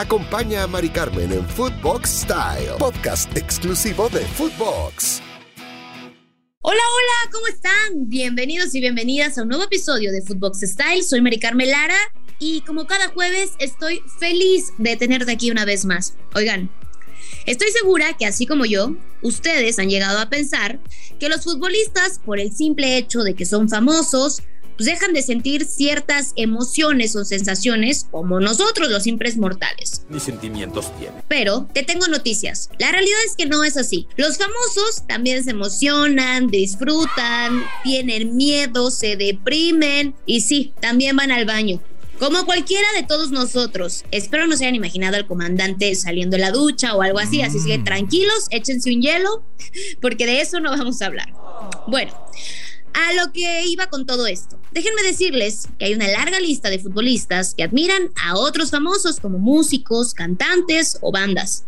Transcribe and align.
Acompaña 0.00 0.62
a 0.62 0.66
Mari 0.66 0.88
Carmen 0.88 1.30
en 1.30 1.46
Footbox 1.46 2.22
Style, 2.22 2.72
podcast 2.78 3.36
exclusivo 3.36 4.08
de 4.08 4.20
Footbox. 4.20 5.20
Hola, 6.62 6.80
hola, 6.80 7.30
¿cómo 7.30 7.46
están? 7.48 8.08
Bienvenidos 8.08 8.74
y 8.74 8.80
bienvenidas 8.80 9.36
a 9.36 9.42
un 9.42 9.48
nuevo 9.48 9.64
episodio 9.64 10.10
de 10.10 10.22
Footbox 10.22 10.60
Style. 10.60 11.02
Soy 11.02 11.20
Mari 11.20 11.38
Carmen 11.38 11.70
Lara 11.70 11.98
y 12.38 12.62
como 12.62 12.86
cada 12.86 13.08
jueves 13.08 13.50
estoy 13.58 14.00
feliz 14.18 14.72
de 14.78 14.96
tenerte 14.96 15.32
aquí 15.32 15.50
una 15.50 15.66
vez 15.66 15.84
más. 15.84 16.14
Oigan, 16.34 16.70
Estoy 17.44 17.68
segura 17.70 18.16
que 18.16 18.24
así 18.24 18.46
como 18.46 18.64
yo, 18.64 18.96
ustedes 19.20 19.78
han 19.78 19.90
llegado 19.90 20.18
a 20.18 20.30
pensar 20.30 20.80
que 21.18 21.28
los 21.28 21.44
futbolistas, 21.44 22.18
por 22.24 22.40
el 22.40 22.52
simple 22.52 22.96
hecho 22.96 23.20
de 23.20 23.34
que 23.34 23.44
son 23.44 23.68
famosos, 23.68 24.42
pues 24.80 24.86
dejan 24.86 25.12
de 25.12 25.20
sentir 25.20 25.66
ciertas 25.66 26.32
emociones 26.36 27.14
o 27.14 27.22
sensaciones 27.26 28.06
como 28.10 28.40
nosotros 28.40 28.90
los 28.90 29.02
simples 29.02 29.36
mortales. 29.36 30.06
Ni 30.08 30.18
sentimientos 30.20 30.90
tiene. 30.98 31.16
Pero 31.28 31.68
te 31.74 31.82
tengo 31.82 32.06
noticias. 32.06 32.70
La 32.78 32.90
realidad 32.90 33.18
es 33.26 33.36
que 33.36 33.44
no 33.44 33.62
es 33.62 33.76
así. 33.76 34.08
Los 34.16 34.38
famosos 34.38 35.06
también 35.06 35.44
se 35.44 35.50
emocionan, 35.50 36.46
disfrutan, 36.46 37.62
tienen 37.84 38.38
miedo, 38.38 38.90
se 38.90 39.16
deprimen 39.16 40.14
y 40.24 40.40
sí, 40.40 40.72
también 40.80 41.14
van 41.14 41.30
al 41.30 41.44
baño. 41.44 41.78
Como 42.18 42.46
cualquiera 42.46 42.88
de 42.96 43.02
todos 43.02 43.30
nosotros, 43.32 44.06
espero 44.12 44.46
no 44.46 44.56
se 44.56 44.64
hayan 44.64 44.76
imaginado 44.76 45.16
al 45.16 45.26
comandante 45.26 45.94
saliendo 45.94 46.38
de 46.38 46.42
la 46.42 46.52
ducha 46.52 46.94
o 46.94 47.02
algo 47.02 47.18
así, 47.18 47.42
así 47.42 47.58
que 47.66 47.76
mm. 47.76 47.84
tranquilos, 47.84 48.46
échense 48.48 48.94
un 48.94 49.02
hielo, 49.02 49.44
porque 50.00 50.24
de 50.24 50.40
eso 50.40 50.58
no 50.58 50.70
vamos 50.70 51.02
a 51.02 51.06
hablar. 51.06 51.30
Bueno, 51.86 52.14
a 52.92 53.12
lo 53.14 53.32
que 53.32 53.66
iba 53.66 53.86
con 53.86 54.06
todo 54.06 54.26
esto. 54.26 54.58
Déjenme 54.72 55.02
decirles 55.02 55.68
que 55.78 55.86
hay 55.86 55.94
una 55.94 56.08
larga 56.08 56.40
lista 56.40 56.70
de 56.70 56.78
futbolistas 56.78 57.54
que 57.54 57.62
admiran 57.62 58.10
a 58.22 58.36
otros 58.36 58.70
famosos 58.70 59.20
como 59.20 59.38
músicos, 59.38 60.14
cantantes 60.14 60.98
o 61.00 61.12
bandas. 61.12 61.64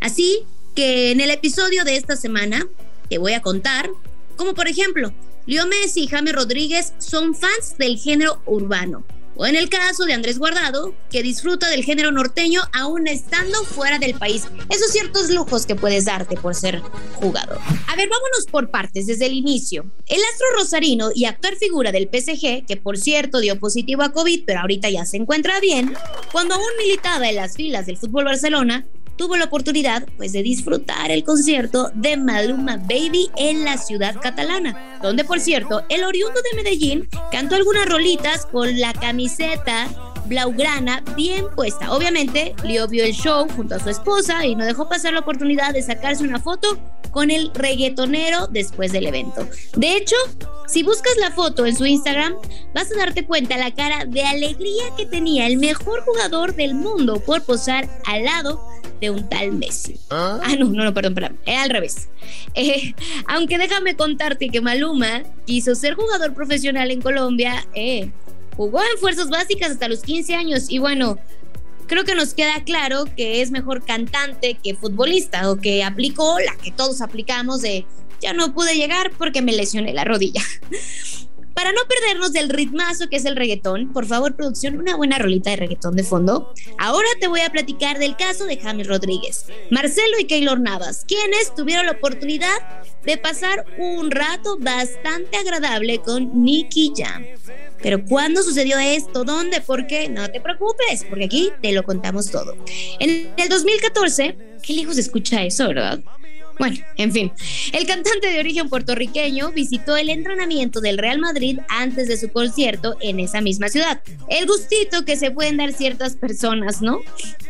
Así 0.00 0.44
que 0.74 1.10
en 1.10 1.20
el 1.20 1.30
episodio 1.30 1.84
de 1.84 1.96
esta 1.96 2.16
semana 2.16 2.66
te 3.08 3.18
voy 3.18 3.32
a 3.32 3.42
contar 3.42 3.90
como 4.36 4.54
por 4.54 4.68
ejemplo, 4.68 5.12
Leo 5.46 5.66
Messi 5.66 6.04
y 6.04 6.08
Jaime 6.08 6.32
Rodríguez 6.32 6.94
son 6.98 7.34
fans 7.34 7.76
del 7.78 7.98
género 7.98 8.40
urbano 8.46 9.04
o 9.36 9.46
en 9.46 9.56
el 9.56 9.68
caso 9.68 10.04
de 10.04 10.12
Andrés 10.12 10.38
Guardado, 10.38 10.94
que 11.10 11.22
disfruta 11.22 11.68
del 11.68 11.84
género 11.84 12.12
norteño 12.12 12.62
aún 12.72 13.06
estando 13.06 13.64
fuera 13.64 13.98
del 13.98 14.14
país. 14.14 14.46
Esos 14.68 14.90
ciertos 14.90 15.30
lujos 15.30 15.66
que 15.66 15.76
puedes 15.76 16.04
darte 16.04 16.36
por 16.36 16.54
ser 16.54 16.80
jugador. 17.14 17.58
A 17.88 17.96
ver, 17.96 18.08
vámonos 18.08 18.46
por 18.50 18.70
partes 18.70 19.06
desde 19.06 19.26
el 19.26 19.32
inicio. 19.32 19.84
El 20.06 20.20
astro 20.32 20.46
rosarino 20.56 21.10
y 21.14 21.24
actor 21.24 21.56
figura 21.56 21.92
del 21.92 22.08
PSG, 22.12 22.66
que 22.66 22.76
por 22.76 22.98
cierto 22.98 23.40
dio 23.40 23.58
positivo 23.58 24.02
a 24.02 24.12
COVID, 24.12 24.44
pero 24.46 24.60
ahorita 24.60 24.90
ya 24.90 25.04
se 25.04 25.16
encuentra 25.16 25.60
bien, 25.60 25.94
cuando 26.30 26.54
aún 26.54 26.64
militaba 26.78 27.28
en 27.28 27.36
las 27.36 27.56
filas 27.56 27.86
del 27.86 27.96
fútbol 27.96 28.24
Barcelona, 28.24 28.86
tuvo 29.22 29.36
la 29.36 29.44
oportunidad 29.44 30.04
pues 30.16 30.32
de 30.32 30.42
disfrutar 30.42 31.12
el 31.12 31.22
concierto 31.22 31.92
de 31.94 32.16
Maluma 32.16 32.76
Baby 32.76 33.30
en 33.36 33.64
la 33.64 33.78
ciudad 33.78 34.16
catalana, 34.20 34.98
donde 35.00 35.22
por 35.22 35.38
cierto 35.38 35.84
el 35.90 36.02
oriundo 36.02 36.40
de 36.42 36.56
Medellín 36.60 37.08
cantó 37.30 37.54
algunas 37.54 37.86
rolitas 37.86 38.46
con 38.46 38.80
la 38.80 38.92
camiseta 38.92 40.11
blaugrana 40.26 41.02
bien 41.16 41.46
puesta. 41.54 41.92
Obviamente, 41.92 42.54
Leo 42.64 42.88
vio 42.88 43.04
el 43.04 43.12
show 43.12 43.48
junto 43.54 43.74
a 43.74 43.80
su 43.80 43.90
esposa 43.90 44.46
y 44.46 44.54
no 44.54 44.64
dejó 44.64 44.88
pasar 44.88 45.12
la 45.12 45.20
oportunidad 45.20 45.72
de 45.72 45.82
sacarse 45.82 46.24
una 46.24 46.40
foto 46.40 46.78
con 47.10 47.30
el 47.30 47.52
reggaetonero 47.54 48.48
después 48.48 48.92
del 48.92 49.06
evento. 49.06 49.46
De 49.76 49.96
hecho, 49.96 50.16
si 50.66 50.82
buscas 50.82 51.12
la 51.18 51.30
foto 51.30 51.66
en 51.66 51.76
su 51.76 51.84
Instagram, 51.84 52.34
vas 52.74 52.90
a 52.90 52.96
darte 52.96 53.26
cuenta 53.26 53.58
la 53.58 53.74
cara 53.74 54.06
de 54.06 54.22
alegría 54.22 54.84
que 54.96 55.06
tenía 55.06 55.46
el 55.46 55.58
mejor 55.58 56.02
jugador 56.02 56.54
del 56.54 56.74
mundo 56.74 57.20
por 57.20 57.42
posar 57.44 57.88
al 58.06 58.24
lado 58.24 58.66
de 59.00 59.10
un 59.10 59.28
tal 59.28 59.52
Messi. 59.52 59.96
Ah, 60.10 60.40
ah 60.42 60.56
no, 60.56 60.66
no, 60.66 60.84
no, 60.84 60.94
perdón, 60.94 61.14
perdón, 61.14 61.38
era 61.44 61.62
al 61.62 61.70
revés. 61.70 62.08
Eh, 62.54 62.94
aunque 63.28 63.56
déjame 63.56 63.96
contarte 63.96 64.48
que 64.48 64.60
Maluma 64.60 65.22
quiso 65.46 65.74
ser 65.74 65.94
jugador 65.94 66.34
profesional 66.34 66.90
en 66.90 67.00
Colombia, 67.00 67.66
eh, 67.74 68.10
jugó 68.56 68.80
en 68.80 68.98
fuerzas 68.98 69.28
básicas 69.28 69.72
hasta 69.72 69.88
los 69.88 70.02
15 70.02 70.34
años 70.34 70.66
y 70.68 70.78
bueno, 70.78 71.18
creo 71.86 72.04
que 72.04 72.14
nos 72.14 72.34
queda 72.34 72.62
claro 72.64 73.04
que 73.16 73.42
es 73.42 73.50
mejor 73.50 73.84
cantante 73.84 74.58
que 74.62 74.74
futbolista 74.74 75.50
o 75.50 75.56
que 75.56 75.84
aplicó 75.84 76.38
la 76.40 76.56
que 76.56 76.72
todos 76.72 77.00
aplicamos 77.00 77.62
de 77.62 77.84
ya 78.20 78.32
no 78.32 78.54
pude 78.54 78.76
llegar 78.76 79.10
porque 79.18 79.42
me 79.42 79.52
lesioné 79.52 79.92
la 79.92 80.04
rodilla. 80.04 80.42
Para 81.54 81.72
no 81.72 81.80
perdernos 81.86 82.32
del 82.32 82.48
ritmazo 82.48 83.08
que 83.10 83.16
es 83.16 83.26
el 83.26 83.36
reggaetón, 83.36 83.92
por 83.92 84.06
favor, 84.06 84.34
producción, 84.34 84.78
una 84.78 84.96
buena 84.96 85.18
rolita 85.18 85.50
de 85.50 85.56
reggaetón 85.56 85.96
de 85.96 86.02
fondo. 86.02 86.54
Ahora 86.78 87.08
te 87.20 87.28
voy 87.28 87.40
a 87.40 87.50
platicar 87.50 87.98
del 87.98 88.16
caso 88.16 88.46
de 88.46 88.56
James 88.56 88.86
Rodríguez, 88.86 89.46
Marcelo 89.70 90.18
y 90.18 90.24
Keylor 90.24 90.60
Navas, 90.60 91.04
quienes 91.06 91.54
tuvieron 91.54 91.86
la 91.86 91.92
oportunidad 91.92 92.56
de 93.04 93.18
pasar 93.18 93.66
un 93.76 94.10
rato 94.10 94.56
bastante 94.58 95.36
agradable 95.36 95.98
con 95.98 96.42
Nicky 96.42 96.92
Jam. 96.96 97.26
Pero 97.82 98.04
¿cuándo 98.04 98.42
sucedió 98.42 98.78
esto? 98.78 99.24
¿Dónde? 99.24 99.60
¿Por 99.60 99.86
qué? 99.86 100.08
No 100.08 100.30
te 100.30 100.40
preocupes, 100.40 101.04
porque 101.08 101.24
aquí 101.24 101.52
te 101.60 101.72
lo 101.72 101.82
contamos 101.82 102.30
todo. 102.30 102.56
En 102.98 103.32
el 103.36 103.48
2014, 103.48 104.36
qué 104.62 104.72
lejos 104.72 104.98
escucha 104.98 105.42
eso, 105.44 105.68
¿verdad? 105.68 106.00
Bueno, 106.62 106.76
en 106.96 107.10
fin, 107.10 107.32
el 107.72 107.88
cantante 107.88 108.30
de 108.30 108.38
origen 108.38 108.68
puertorriqueño 108.68 109.50
visitó 109.50 109.96
el 109.96 110.08
entrenamiento 110.08 110.80
del 110.80 110.96
Real 110.96 111.18
Madrid 111.18 111.58
antes 111.68 112.06
de 112.06 112.16
su 112.16 112.28
concierto 112.30 112.96
en 113.00 113.18
esa 113.18 113.40
misma 113.40 113.68
ciudad. 113.68 114.00
El 114.28 114.46
gustito 114.46 115.04
que 115.04 115.16
se 115.16 115.32
pueden 115.32 115.56
dar 115.56 115.72
ciertas 115.72 116.14
personas, 116.14 116.80
¿no? 116.80 117.00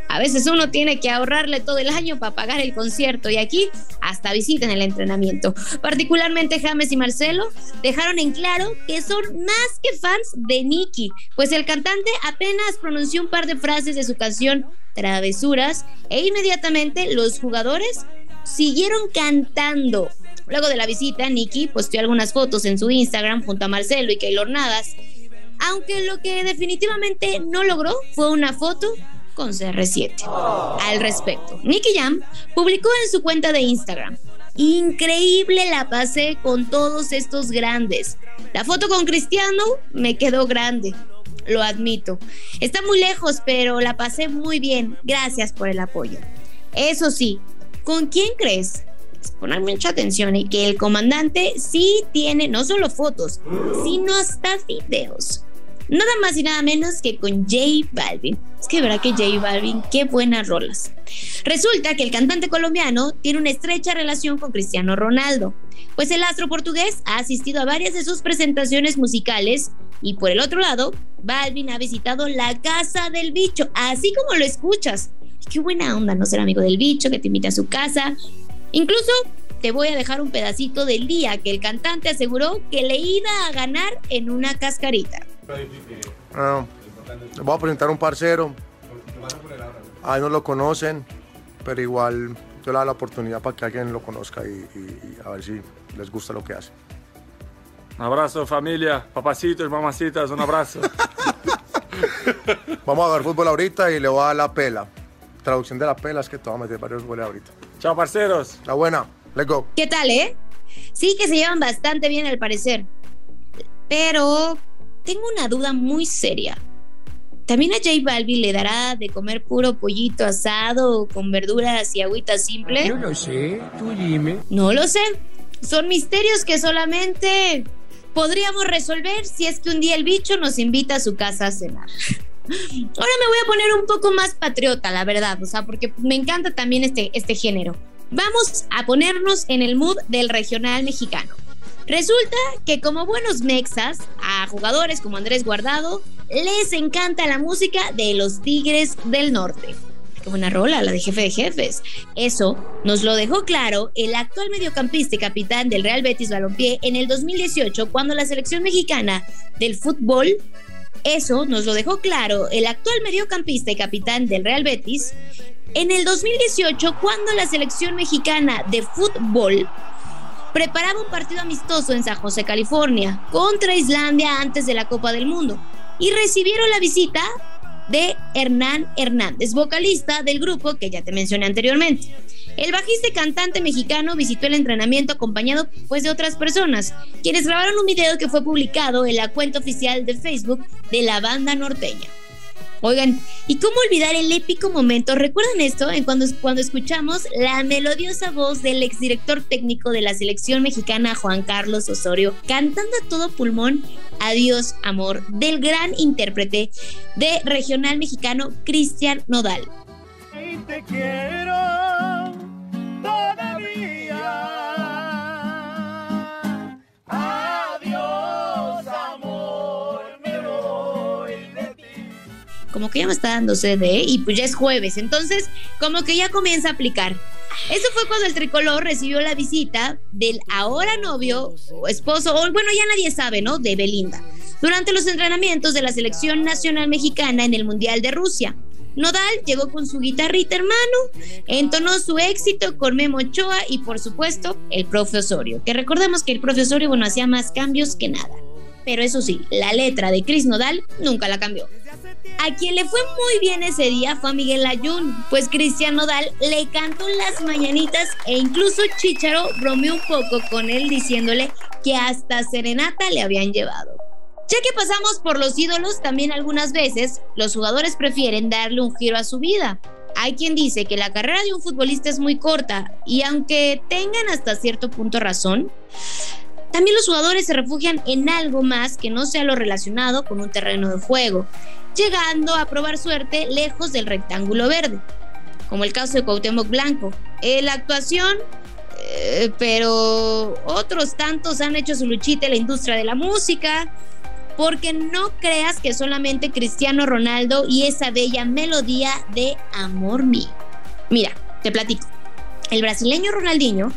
A 0.08 0.18
veces 0.18 0.46
uno 0.46 0.70
tiene 0.70 0.98
que 0.98 1.10
ahorrarle 1.10 1.60
todo 1.60 1.76
el 1.76 1.90
año 1.90 2.18
para 2.18 2.34
pagar 2.34 2.60
el 2.60 2.72
concierto 2.72 3.28
y 3.28 3.36
aquí 3.36 3.68
hasta 4.00 4.32
visiten 4.32 4.70
el 4.70 4.80
entrenamiento. 4.80 5.54
Particularmente 5.82 6.58
James 6.58 6.90
y 6.90 6.96
Marcelo 6.96 7.44
dejaron 7.82 8.18
en 8.18 8.32
claro 8.32 8.72
que 8.86 9.02
son 9.02 9.22
más 9.44 9.78
que 9.82 9.94
fans 9.98 10.30
de 10.36 10.64
Nicky, 10.64 11.10
pues 11.36 11.52
el 11.52 11.66
cantante 11.66 12.10
apenas 12.26 12.78
pronunció 12.80 13.20
un 13.20 13.28
par 13.28 13.46
de 13.46 13.56
frases 13.56 13.94
de 13.94 14.04
su 14.04 14.14
canción 14.14 14.64
Travesuras 14.94 15.86
e 16.10 16.26
inmediatamente 16.26 17.14
los 17.14 17.40
jugadores 17.40 18.04
siguieron 18.44 19.08
cantando. 19.12 20.08
Luego 20.46 20.68
de 20.68 20.76
la 20.76 20.86
visita, 20.86 21.28
Nicky 21.28 21.68
posteó 21.68 22.00
algunas 22.00 22.32
fotos 22.32 22.64
en 22.64 22.78
su 22.78 22.90
Instagram 22.90 23.44
junto 23.44 23.64
a 23.64 23.68
Marcelo 23.68 24.12
y 24.12 24.16
Keylor 24.16 24.50
Nadas, 24.50 24.94
aunque 25.60 26.04
lo 26.04 26.20
que 26.20 26.44
definitivamente 26.44 27.40
no 27.40 27.62
logró 27.64 27.94
fue 28.14 28.30
una 28.30 28.52
foto 28.52 28.88
con 29.34 29.50
CR7. 29.50 30.24
Al 30.80 31.00
respecto, 31.00 31.60
Nicky 31.62 31.94
Jam 31.94 32.20
publicó 32.54 32.88
en 33.04 33.10
su 33.10 33.22
cuenta 33.22 33.52
de 33.52 33.60
Instagram. 33.60 34.18
Increíble 34.56 35.70
la 35.70 35.88
pasé 35.88 36.36
con 36.42 36.68
todos 36.68 37.12
estos 37.12 37.50
grandes. 37.50 38.18
La 38.52 38.64
foto 38.64 38.88
con 38.88 39.06
Cristiano 39.06 39.62
me 39.92 40.18
quedó 40.18 40.46
grande, 40.46 40.94
lo 41.46 41.62
admito. 41.62 42.18
Está 42.60 42.82
muy 42.82 43.00
lejos, 43.00 43.38
pero 43.46 43.80
la 43.80 43.96
pasé 43.96 44.28
muy 44.28 44.60
bien. 44.60 44.98
Gracias 45.04 45.52
por 45.52 45.68
el 45.68 45.78
apoyo. 45.78 46.18
Eso 46.74 47.10
sí, 47.10 47.40
¿Con 47.84 48.06
quién 48.06 48.28
crees? 48.38 48.84
Poner 49.40 49.60
mucha 49.60 49.88
atención 49.88 50.36
y 50.36 50.48
que 50.48 50.66
el 50.68 50.76
comandante 50.76 51.54
sí 51.56 52.04
tiene 52.12 52.48
no 52.48 52.64
solo 52.64 52.90
fotos, 52.90 53.40
sino 53.84 54.14
hasta 54.14 54.56
videos. 54.68 55.44
Nada 55.88 56.10
más 56.20 56.36
y 56.36 56.44
nada 56.44 56.62
menos 56.62 57.02
que 57.02 57.18
con 57.18 57.44
J 57.44 57.88
Balvin. 57.92 58.38
Es 58.58 58.68
que 58.68 58.80
verá 58.80 58.98
que 58.98 59.10
J 59.10 59.40
Balvin, 59.40 59.82
qué 59.90 60.04
buenas 60.04 60.46
rolas. 60.48 60.92
Resulta 61.44 61.96
que 61.96 62.04
el 62.04 62.12
cantante 62.12 62.48
colombiano 62.48 63.12
tiene 63.12 63.40
una 63.40 63.50
estrecha 63.50 63.94
relación 63.94 64.38
con 64.38 64.52
Cristiano 64.52 64.94
Ronaldo, 64.94 65.54
pues 65.96 66.10
el 66.10 66.22
astro 66.22 66.48
portugués 66.48 67.02
ha 67.04 67.18
asistido 67.18 67.60
a 67.60 67.66
varias 67.66 67.94
de 67.94 68.04
sus 68.04 68.22
presentaciones 68.22 68.96
musicales 68.96 69.72
y 70.00 70.14
por 70.14 70.30
el 70.30 70.40
otro 70.40 70.60
lado, 70.60 70.92
Balvin 71.22 71.70
ha 71.70 71.78
visitado 71.78 72.28
la 72.28 72.60
casa 72.60 73.10
del 73.10 73.32
bicho, 73.32 73.68
así 73.74 74.12
como 74.14 74.38
lo 74.38 74.44
escuchas 74.44 75.10
qué 75.50 75.60
buena 75.60 75.96
onda 75.96 76.14
no 76.14 76.26
ser 76.26 76.40
amigo 76.40 76.60
del 76.60 76.76
bicho 76.76 77.10
que 77.10 77.18
te 77.18 77.28
invita 77.28 77.48
a 77.48 77.52
su 77.52 77.68
casa. 77.68 78.16
Incluso 78.72 79.12
te 79.60 79.70
voy 79.70 79.88
a 79.88 79.96
dejar 79.96 80.20
un 80.20 80.30
pedacito 80.30 80.84
del 80.84 81.06
día 81.06 81.38
que 81.38 81.50
el 81.50 81.60
cantante 81.60 82.08
aseguró 82.08 82.60
que 82.70 82.82
le 82.82 82.96
iba 82.96 83.30
a 83.46 83.52
ganar 83.52 84.00
en 84.08 84.30
una 84.30 84.58
cascarita. 84.58 85.24
Ah, 86.34 86.64
voy 87.42 87.54
a 87.54 87.58
presentar 87.58 87.90
un 87.90 87.98
parcero. 87.98 88.54
Ahí 90.02 90.20
no 90.20 90.28
lo 90.28 90.42
conocen, 90.42 91.04
pero 91.64 91.80
igual 91.80 92.36
yo 92.64 92.72
le 92.72 92.78
doy 92.78 92.86
la 92.86 92.92
oportunidad 92.92 93.40
para 93.40 93.54
que 93.54 93.64
alguien 93.64 93.92
lo 93.92 94.02
conozca 94.02 94.42
y, 94.44 94.66
a 95.24 95.30
ver 95.30 95.44
si 95.44 95.60
les 95.96 96.10
gusta 96.10 96.32
lo 96.32 96.42
que 96.42 96.54
hace. 96.54 96.72
Un 97.98 98.06
abrazo 98.06 98.46
familia, 98.46 99.06
papacitos, 99.12 99.70
mamacitas, 99.70 100.30
un 100.30 100.40
abrazo. 100.40 100.80
Vamos 102.86 103.08
a 103.08 103.12
ver 103.12 103.22
fútbol 103.22 103.48
ahorita 103.48 103.92
y 103.92 104.00
le 104.00 104.08
voy 104.08 104.22
a 104.22 104.26
dar 104.26 104.36
la 104.36 104.52
pela 104.52 104.88
traducción 105.42 105.78
de 105.78 105.86
la 105.86 105.96
pela 105.96 106.20
es 106.20 106.28
que 106.28 106.38
te 106.38 106.48
voy 106.48 106.58
a 106.58 106.62
meter 106.62 106.78
varios 106.78 107.04
goles 107.04 107.26
ahorita. 107.26 107.50
Chao, 107.78 107.96
parceros. 107.96 108.58
La 108.64 108.74
buena. 108.74 109.06
Let's 109.34 109.46
go. 109.46 109.66
¿Qué 109.76 109.86
tal, 109.86 110.10
eh? 110.10 110.36
Sí 110.92 111.16
que 111.18 111.28
se 111.28 111.36
llevan 111.36 111.60
bastante 111.60 112.08
bien 112.08 112.26
al 112.26 112.38
parecer. 112.38 112.86
Pero 113.88 114.56
tengo 115.04 115.22
una 115.36 115.48
duda 115.48 115.72
muy 115.72 116.06
seria. 116.06 116.56
¿También 117.46 117.72
a 117.72 117.76
J 117.76 117.90
Balvin 118.02 118.40
le 118.40 118.52
dará 118.52 118.96
de 118.96 119.08
comer 119.08 119.42
puro 119.42 119.74
pollito 119.74 120.24
asado 120.24 121.08
con 121.08 121.30
verduras 121.32 121.94
y 121.94 122.00
agüita 122.00 122.38
simple? 122.38 122.86
Yo 122.86 122.96
no 122.96 123.14
sé, 123.14 123.60
tú 123.78 123.90
dime. 123.90 124.38
No 124.48 124.72
lo 124.72 124.86
sé. 124.86 125.00
Son 125.60 125.88
misterios 125.88 126.44
que 126.44 126.58
solamente 126.58 127.64
podríamos 128.14 128.64
resolver 128.66 129.26
si 129.26 129.46
es 129.46 129.60
que 129.60 129.70
un 129.70 129.80
día 129.80 129.96
el 129.96 130.04
bicho 130.04 130.36
nos 130.36 130.58
invita 130.58 130.96
a 130.96 131.00
su 131.00 131.16
casa 131.16 131.48
a 131.48 131.50
cenar. 131.50 131.88
Ahora 132.44 133.12
me 133.20 133.26
voy 133.28 133.38
a 133.42 133.46
poner 133.46 133.72
un 133.78 133.86
poco 133.86 134.12
más 134.12 134.34
patriota, 134.34 134.90
la 134.90 135.04
verdad, 135.04 135.40
o 135.42 135.46
sea, 135.46 135.64
porque 135.64 135.92
me 135.98 136.14
encanta 136.14 136.54
también 136.54 136.84
este, 136.84 137.10
este 137.14 137.34
género. 137.34 137.76
Vamos 138.10 138.64
a 138.70 138.84
ponernos 138.84 139.44
en 139.48 139.62
el 139.62 139.76
mood 139.76 139.96
del 140.08 140.28
regional 140.28 140.82
mexicano. 140.82 141.34
Resulta 141.86 142.36
que 142.64 142.80
como 142.80 143.06
buenos 143.06 143.42
mexas, 143.42 143.98
a 144.22 144.46
jugadores 144.48 145.00
como 145.00 145.16
Andrés 145.16 145.44
Guardado 145.44 146.02
les 146.30 146.72
encanta 146.72 147.26
la 147.26 147.38
música 147.38 147.80
de 147.92 148.14
los 148.14 148.40
Tigres 148.42 148.96
del 149.04 149.32
Norte. 149.32 149.74
Qué 150.22 150.30
buena 150.30 150.50
rola, 150.50 150.82
la 150.82 150.92
de 150.92 151.00
jefe 151.00 151.22
de 151.22 151.30
jefes. 151.30 151.82
Eso 152.14 152.56
nos 152.84 153.02
lo 153.02 153.16
dejó 153.16 153.44
claro 153.44 153.90
el 153.96 154.14
actual 154.14 154.50
mediocampista 154.50 155.16
y 155.16 155.18
capitán 155.18 155.68
del 155.68 155.82
Real 155.82 156.02
Betis 156.02 156.30
Balompié 156.30 156.78
en 156.82 156.94
el 156.94 157.08
2018 157.08 157.90
cuando 157.90 158.14
la 158.14 158.24
selección 158.24 158.62
mexicana 158.62 159.24
del 159.58 159.74
fútbol 159.74 160.36
eso 161.04 161.46
nos 161.46 161.64
lo 161.64 161.74
dejó 161.74 161.98
claro 161.98 162.48
el 162.50 162.66
actual 162.66 162.96
mediocampista 163.02 163.70
y 163.70 163.76
capitán 163.76 164.26
del 164.26 164.44
Real 164.44 164.64
Betis 164.64 165.12
en 165.74 165.90
el 165.90 166.04
2018 166.04 166.96
cuando 167.00 167.32
la 167.32 167.46
selección 167.46 167.94
mexicana 167.94 168.64
de 168.70 168.82
fútbol 168.82 169.68
preparaba 170.52 171.00
un 171.00 171.10
partido 171.10 171.40
amistoso 171.40 171.92
en 171.92 172.04
San 172.04 172.16
José, 172.16 172.44
California, 172.44 173.22
contra 173.30 173.74
Islandia 173.74 174.40
antes 174.40 174.66
de 174.66 174.74
la 174.74 174.88
Copa 174.88 175.12
del 175.12 175.26
Mundo 175.26 175.58
y 175.98 176.10
recibieron 176.10 176.68
la 176.70 176.78
visita 176.78 177.22
de 177.88 178.16
Hernán 178.34 178.92
Hernández, 178.96 179.54
vocalista 179.54 180.22
del 180.22 180.38
grupo 180.38 180.74
que 180.74 180.90
ya 180.90 181.02
te 181.02 181.12
mencioné 181.12 181.46
anteriormente. 181.46 182.14
El 182.56 182.72
bajista 182.72 183.08
y 183.08 183.12
cantante 183.12 183.60
mexicano 183.60 184.14
visitó 184.16 184.46
el 184.46 184.54
entrenamiento 184.54 185.12
acompañado 185.12 185.68
pues 185.88 186.02
de 186.02 186.10
otras 186.10 186.36
personas, 186.36 186.94
quienes 187.22 187.46
grabaron 187.46 187.78
un 187.78 187.86
video 187.86 188.18
que 188.18 188.28
fue 188.28 188.42
publicado 188.42 189.06
en 189.06 189.16
la 189.16 189.28
cuenta 189.28 189.58
oficial 189.58 190.04
de 190.04 190.16
Facebook 190.16 190.64
de 190.90 191.02
la 191.02 191.20
banda 191.20 191.54
norteña. 191.54 192.08
Oigan, 192.84 193.20
¿y 193.46 193.58
cómo 193.58 193.76
olvidar 193.86 194.16
el 194.16 194.32
épico 194.32 194.68
momento? 194.68 195.14
¿Recuerdan 195.14 195.60
esto? 195.60 195.88
En 195.88 196.02
cuando, 196.02 196.26
cuando 196.40 196.60
escuchamos 196.60 197.28
la 197.38 197.62
melodiosa 197.62 198.32
voz 198.32 198.60
del 198.60 198.82
exdirector 198.82 199.40
técnico 199.40 199.90
de 199.90 200.00
la 200.00 200.14
selección 200.14 200.62
mexicana, 200.62 201.14
Juan 201.14 201.42
Carlos 201.42 201.88
Osorio, 201.88 202.34
cantando 202.48 202.90
a 203.00 203.08
todo 203.08 203.30
pulmón 203.30 203.84
Adiós, 204.18 204.74
amor, 204.82 205.24
del 205.28 205.60
gran 205.60 205.98
intérprete 205.98 206.70
de 207.16 207.40
regional 207.44 207.98
mexicano, 207.98 208.50
Cristian 208.64 209.22
Nodal. 209.26 209.62
te 210.66 210.82
como 222.82 222.90
que 222.90 222.98
ya 222.98 223.06
me 223.06 223.12
está 223.12 223.28
dando 223.28 223.54
sed, 223.54 223.80
¿eh? 223.80 224.02
Y 224.04 224.18
pues 224.18 224.36
ya 224.36 224.44
es 224.44 224.56
jueves, 224.56 224.96
entonces 224.98 225.48
como 225.78 226.02
que 226.02 226.16
ya 226.16 226.30
comienza 226.30 226.68
a 226.68 226.72
aplicar. 226.72 227.12
Eso 227.70 227.86
fue 227.94 228.08
cuando 228.08 228.26
el 228.26 228.34
tricolor 228.34 228.82
recibió 228.82 229.20
la 229.20 229.36
visita 229.36 230.00
del 230.10 230.40
ahora 230.50 230.96
novio 230.96 231.54
o 231.70 231.86
esposo, 231.86 232.34
o 232.34 232.40
bueno, 232.50 232.70
ya 232.76 232.84
nadie 232.86 233.12
sabe, 233.12 233.40
¿no? 233.40 233.58
De 233.58 233.76
Belinda, 233.76 234.20
durante 234.60 234.92
los 234.92 235.06
entrenamientos 235.06 235.74
de 235.74 235.82
la 235.82 235.92
selección 235.92 236.42
nacional 236.42 236.88
mexicana 236.88 237.44
en 237.44 237.54
el 237.54 237.64
Mundial 237.64 238.02
de 238.02 238.10
Rusia. 238.10 238.56
Nodal 238.96 239.44
llegó 239.46 239.70
con 239.70 239.86
su 239.86 240.00
guitarrita 240.00 240.56
hermano, 240.56 241.44
entonó 241.46 241.96
su 242.00 242.18
éxito 242.18 242.76
con 242.78 242.96
Memo 242.96 243.18
Ochoa 243.18 243.58
y 243.68 243.78
por 243.78 244.00
supuesto 244.00 244.56
el 244.70 244.86
profesorio, 244.86 245.62
que 245.64 245.72
recordemos 245.72 246.24
que 246.24 246.32
el 246.32 246.40
profesorio, 246.40 246.88
bueno, 246.88 247.06
hacía 247.06 247.28
más 247.28 247.52
cambios 247.52 247.94
que 247.94 248.08
nada. 248.08 248.34
Pero 248.84 249.02
eso 249.02 249.22
sí, 249.22 249.42
la 249.52 249.72
letra 249.72 250.10
de 250.10 250.24
Chris 250.24 250.46
Nodal 250.46 250.82
nunca 250.98 251.28
la 251.28 251.38
cambió. 251.38 251.68
A 252.38 252.54
quien 252.56 252.74
le 252.74 252.84
fue 252.84 253.00
muy 253.00 253.38
bien 253.40 253.62
ese 253.62 253.84
día 253.84 254.16
fue 254.16 254.30
a 254.30 254.32
Miguel 254.32 254.66
Ayun, 254.66 255.24
pues 255.30 255.48
Cristian 255.48 255.94
Nodal 255.94 256.32
le 256.40 256.68
cantó 256.70 257.06
las 257.08 257.40
mañanitas 257.42 258.08
e 258.26 258.36
incluso 258.36 258.82
Chicharo 258.96 259.48
bromeó 259.60 259.94
un 259.94 260.00
poco 260.00 260.40
con 260.50 260.68
él 260.68 260.88
diciéndole 260.88 261.52
que 261.84 261.94
hasta 261.94 262.42
serenata 262.42 263.10
le 263.10 263.22
habían 263.22 263.52
llevado. 263.52 263.96
Ya 264.48 264.58
que 264.62 264.74
pasamos 264.74 265.20
por 265.22 265.38
los 265.38 265.58
ídolos, 265.58 266.02
también 266.02 266.32
algunas 266.32 266.72
veces 266.72 267.22
los 267.36 267.54
jugadores 267.54 267.96
prefieren 267.96 268.50
darle 268.50 268.82
un 268.82 268.94
giro 268.96 269.16
a 269.16 269.24
su 269.24 269.38
vida. 269.38 269.80
Hay 270.16 270.34
quien 270.34 270.54
dice 270.54 270.84
que 270.84 270.96
la 270.96 271.12
carrera 271.12 271.42
de 271.42 271.54
un 271.54 271.62
futbolista 271.62 272.10
es 272.10 272.18
muy 272.18 272.38
corta 272.38 272.92
y 273.06 273.22
aunque 273.22 273.80
tengan 273.88 274.28
hasta 274.28 274.56
cierto 274.56 274.90
punto 274.90 275.20
razón, 275.20 275.72
también 276.72 276.96
los 276.96 277.06
jugadores 277.06 277.46
se 277.46 277.54
refugian 277.54 278.02
en 278.06 278.28
algo 278.28 278.62
más 278.62 278.96
que 278.96 279.10
no 279.10 279.26
sea 279.26 279.44
lo 279.44 279.54
relacionado 279.54 280.24
con 280.24 280.40
un 280.40 280.50
terreno 280.50 280.88
de 280.88 281.00
juego, 281.00 281.46
llegando 281.94 282.54
a 282.54 282.66
probar 282.66 282.98
suerte 282.98 283.46
lejos 283.50 283.92
del 283.92 284.06
rectángulo 284.06 284.68
verde, 284.68 284.98
como 285.68 285.84
el 285.84 285.92
caso 285.92 286.14
de 286.14 286.24
Cuauhtémoc 286.24 286.68
Blanco. 286.68 287.12
la 287.42 287.72
actuación, 287.72 288.36
eh, 289.00 289.50
pero 289.58 290.54
otros 290.64 291.16
tantos 291.16 291.60
han 291.60 291.76
hecho 291.76 291.94
su 291.94 292.06
luchita 292.06 292.46
en 292.46 292.52
la 292.52 292.58
industria 292.58 292.96
de 292.96 293.04
la 293.04 293.14
música, 293.14 293.92
porque 294.56 294.92
no 294.92 295.30
creas 295.40 295.80
que 295.80 295.94
solamente 295.94 296.50
Cristiano 296.50 297.06
Ronaldo 297.06 297.64
y 297.68 297.86
esa 297.86 298.10
bella 298.10 298.44
melodía 298.44 299.10
de 299.34 299.56
amor 299.74 300.24
mío. 300.24 300.50
Mira, 301.10 301.32
te 301.62 301.72
platico. 301.72 302.06
El 302.70 302.80
brasileño 302.80 303.32
Ronaldinho 303.32 303.92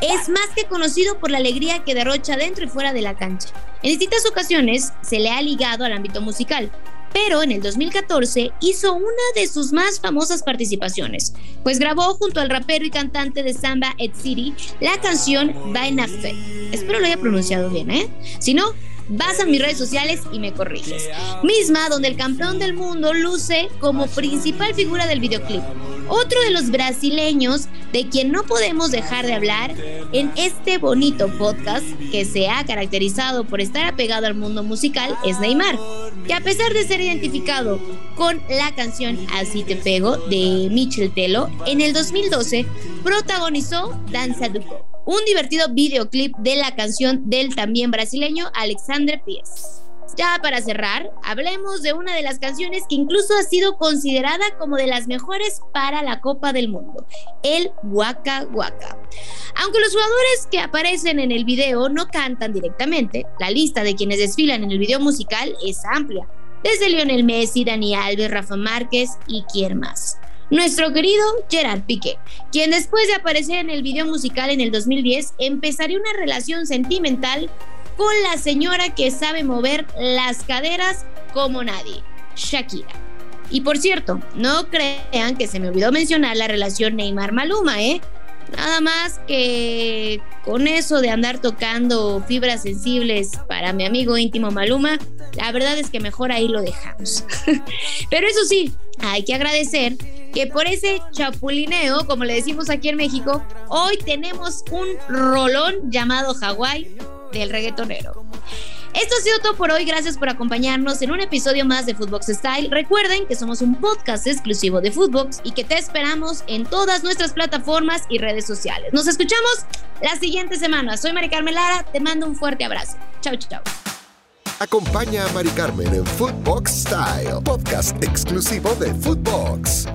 es 0.00 0.28
más 0.28 0.48
que 0.54 0.64
conocido 0.64 1.18
por 1.18 1.30
la 1.30 1.38
alegría 1.38 1.84
que 1.84 1.94
derrocha 1.94 2.36
dentro 2.36 2.64
y 2.64 2.68
fuera 2.68 2.92
de 2.92 3.02
la 3.02 3.16
cancha. 3.16 3.48
En 3.82 3.90
distintas 3.90 4.24
ocasiones 4.26 4.92
se 5.02 5.18
le 5.18 5.30
ha 5.30 5.42
ligado 5.42 5.84
al 5.84 5.92
ámbito 5.92 6.20
musical, 6.20 6.70
pero 7.12 7.42
en 7.42 7.52
el 7.52 7.62
2014 7.62 8.52
hizo 8.60 8.94
una 8.94 9.06
de 9.34 9.46
sus 9.48 9.72
más 9.72 10.00
famosas 10.00 10.42
participaciones, 10.42 11.34
pues 11.62 11.78
grabó 11.78 12.14
junto 12.14 12.40
al 12.40 12.50
rapero 12.50 12.84
y 12.84 12.90
cantante 12.90 13.42
de 13.42 13.54
samba 13.54 13.94
Ed 13.98 14.12
City 14.14 14.54
la 14.80 15.00
canción 15.00 15.54
Vaina 15.72 16.06
Fe. 16.06 16.34
Espero 16.72 17.00
lo 17.00 17.06
haya 17.06 17.16
pronunciado 17.16 17.70
bien, 17.70 17.90
¿eh? 17.90 18.08
Si 18.38 18.54
no, 18.54 18.74
vas 19.08 19.40
a 19.40 19.44
mis 19.44 19.60
redes 19.60 19.78
sociales 19.78 20.22
y 20.32 20.38
me 20.38 20.52
corriges. 20.52 21.08
Misma 21.42 21.88
donde 21.88 22.08
el 22.08 22.16
campeón 22.16 22.58
del 22.58 22.74
mundo 22.74 23.12
luce 23.12 23.68
como 23.80 24.06
principal 24.06 24.74
figura 24.74 25.06
del 25.06 25.20
videoclip. 25.20 25.62
Otro 26.10 26.40
de 26.42 26.50
los 26.50 26.70
brasileños 26.70 27.68
de 27.92 28.08
quien 28.08 28.32
no 28.32 28.42
podemos 28.42 28.90
dejar 28.90 29.26
de 29.26 29.34
hablar 29.34 29.74
en 30.12 30.32
este 30.36 30.78
bonito 30.78 31.28
podcast 31.38 31.86
que 32.10 32.24
se 32.24 32.48
ha 32.48 32.64
caracterizado 32.64 33.44
por 33.44 33.60
estar 33.60 33.86
apegado 33.86 34.26
al 34.26 34.34
mundo 34.34 34.64
musical 34.64 35.16
es 35.24 35.38
Neymar, 35.38 35.78
que 36.26 36.34
a 36.34 36.40
pesar 36.40 36.72
de 36.72 36.86
ser 36.86 37.00
identificado 37.00 37.80
con 38.16 38.42
la 38.50 38.74
canción 38.74 39.18
Así 39.34 39.62
te 39.62 39.76
pego 39.76 40.16
de 40.16 40.68
Michel 40.70 41.14
Telo, 41.14 41.48
en 41.66 41.80
el 41.80 41.92
2012 41.92 42.66
protagonizó 43.04 43.96
Danza 44.10 44.48
Duco 44.48 44.90
un 45.06 45.24
divertido 45.24 45.66
videoclip 45.70 46.36
de 46.36 46.56
la 46.56 46.76
canción 46.76 47.28
del 47.28 47.54
también 47.54 47.90
brasileño 47.90 48.46
Alexandre 48.54 49.20
Pies. 49.24 49.82
Ya 50.20 50.38
para 50.42 50.60
cerrar, 50.60 51.10
hablemos 51.22 51.80
de 51.80 51.94
una 51.94 52.14
de 52.14 52.20
las 52.20 52.38
canciones 52.38 52.82
que 52.86 52.94
incluso 52.94 53.34
ha 53.38 53.42
sido 53.42 53.78
considerada 53.78 54.54
como 54.58 54.76
de 54.76 54.86
las 54.86 55.06
mejores 55.06 55.62
para 55.72 56.02
la 56.02 56.20
Copa 56.20 56.52
del 56.52 56.68
Mundo, 56.68 57.06
el 57.42 57.70
Waka 57.84 58.46
Waka. 58.52 58.98
Aunque 59.56 59.80
los 59.80 59.92
jugadores 59.92 60.46
que 60.50 60.58
aparecen 60.58 61.20
en 61.20 61.32
el 61.32 61.46
video 61.46 61.88
no 61.88 62.06
cantan 62.08 62.52
directamente, 62.52 63.24
la 63.38 63.50
lista 63.50 63.82
de 63.82 63.94
quienes 63.94 64.18
desfilan 64.18 64.62
en 64.62 64.70
el 64.70 64.78
video 64.78 65.00
musical 65.00 65.56
es 65.66 65.80
amplia, 65.90 66.28
desde 66.62 66.90
Lionel 66.90 67.24
Messi, 67.24 67.64
Dani 67.64 67.94
Alves, 67.94 68.30
Rafa 68.30 68.56
Márquez 68.56 69.12
y 69.26 69.42
quién 69.50 69.78
más 69.78 70.18
nuestro 70.50 70.92
querido 70.92 71.24
Gerard 71.48 71.82
Piqué, 71.82 72.18
quien 72.50 72.72
después 72.72 73.06
de 73.06 73.14
aparecer 73.14 73.58
en 73.58 73.70
el 73.70 73.82
video 73.82 74.04
musical 74.04 74.50
en 74.50 74.60
el 74.60 74.72
2010 74.72 75.34
empezaría 75.38 75.96
una 75.96 76.12
relación 76.18 76.66
sentimental 76.66 77.48
con 78.00 78.22
la 78.22 78.38
señora 78.38 78.94
que 78.94 79.10
sabe 79.10 79.44
mover 79.44 79.86
las 79.98 80.42
caderas 80.44 81.04
como 81.34 81.62
nadie, 81.62 82.02
Shakira. 82.34 82.88
Y 83.50 83.60
por 83.60 83.76
cierto, 83.76 84.22
no 84.34 84.70
crean 84.70 85.36
que 85.36 85.46
se 85.46 85.60
me 85.60 85.68
olvidó 85.68 85.92
mencionar 85.92 86.34
la 86.38 86.48
relación 86.48 86.96
Neymar-Maluma, 86.96 87.82
¿eh? 87.82 88.00
Nada 88.56 88.80
más 88.80 89.20
que 89.26 90.22
con 90.46 90.66
eso 90.66 91.02
de 91.02 91.10
andar 91.10 91.42
tocando 91.42 92.24
fibras 92.26 92.62
sensibles 92.62 93.32
para 93.46 93.74
mi 93.74 93.84
amigo 93.84 94.16
íntimo 94.16 94.50
Maluma, 94.50 94.98
la 95.34 95.52
verdad 95.52 95.78
es 95.78 95.90
que 95.90 96.00
mejor 96.00 96.32
ahí 96.32 96.48
lo 96.48 96.62
dejamos. 96.62 97.26
Pero 98.10 98.26
eso 98.26 98.46
sí, 98.48 98.72
hay 99.00 99.24
que 99.24 99.34
agradecer 99.34 99.98
que 100.32 100.46
por 100.46 100.66
ese 100.66 101.02
chapulineo, 101.12 102.06
como 102.06 102.24
le 102.24 102.36
decimos 102.36 102.70
aquí 102.70 102.88
en 102.88 102.96
México, 102.96 103.44
hoy 103.68 103.98
tenemos 103.98 104.64
un 104.70 104.88
rolón 105.10 105.90
llamado 105.90 106.32
Hawái 106.32 106.96
del 107.32 107.50
reggaetonero. 107.50 108.24
Esto 108.94 109.14
ha 109.18 109.22
sido 109.22 109.38
todo 109.38 109.56
por 109.56 109.70
hoy. 109.70 109.84
Gracias 109.84 110.18
por 110.18 110.28
acompañarnos 110.28 111.00
en 111.02 111.12
un 111.12 111.20
episodio 111.20 111.64
más 111.64 111.86
de 111.86 111.94
Footbox 111.94 112.26
Style. 112.26 112.68
Recuerden 112.70 113.26
que 113.26 113.36
somos 113.36 113.62
un 113.62 113.76
podcast 113.76 114.26
exclusivo 114.26 114.80
de 114.80 114.90
Footbox 114.90 115.40
y 115.44 115.52
que 115.52 115.64
te 115.64 115.78
esperamos 115.78 116.42
en 116.48 116.64
todas 116.64 117.04
nuestras 117.04 117.32
plataformas 117.32 118.02
y 118.08 118.18
redes 118.18 118.46
sociales. 118.46 118.92
Nos 118.92 119.06
escuchamos 119.06 119.64
la 120.02 120.16
siguiente 120.16 120.56
semana. 120.56 120.96
Soy 120.96 121.12
Mari 121.12 121.30
Carmen 121.30 121.54
Lara. 121.54 121.84
Te 121.84 122.00
mando 122.00 122.26
un 122.26 122.34
fuerte 122.34 122.64
abrazo. 122.64 122.96
Chau, 123.20 123.36
chau. 123.36 123.60
Acompaña 124.58 125.24
a 125.24 125.28
Mari 125.32 125.50
Carmen 125.50 125.94
en 125.94 126.04
Footbox 126.04 126.82
Style, 126.82 127.40
podcast 127.44 128.02
exclusivo 128.02 128.74
de 128.74 128.92
Footbox. 128.92 129.86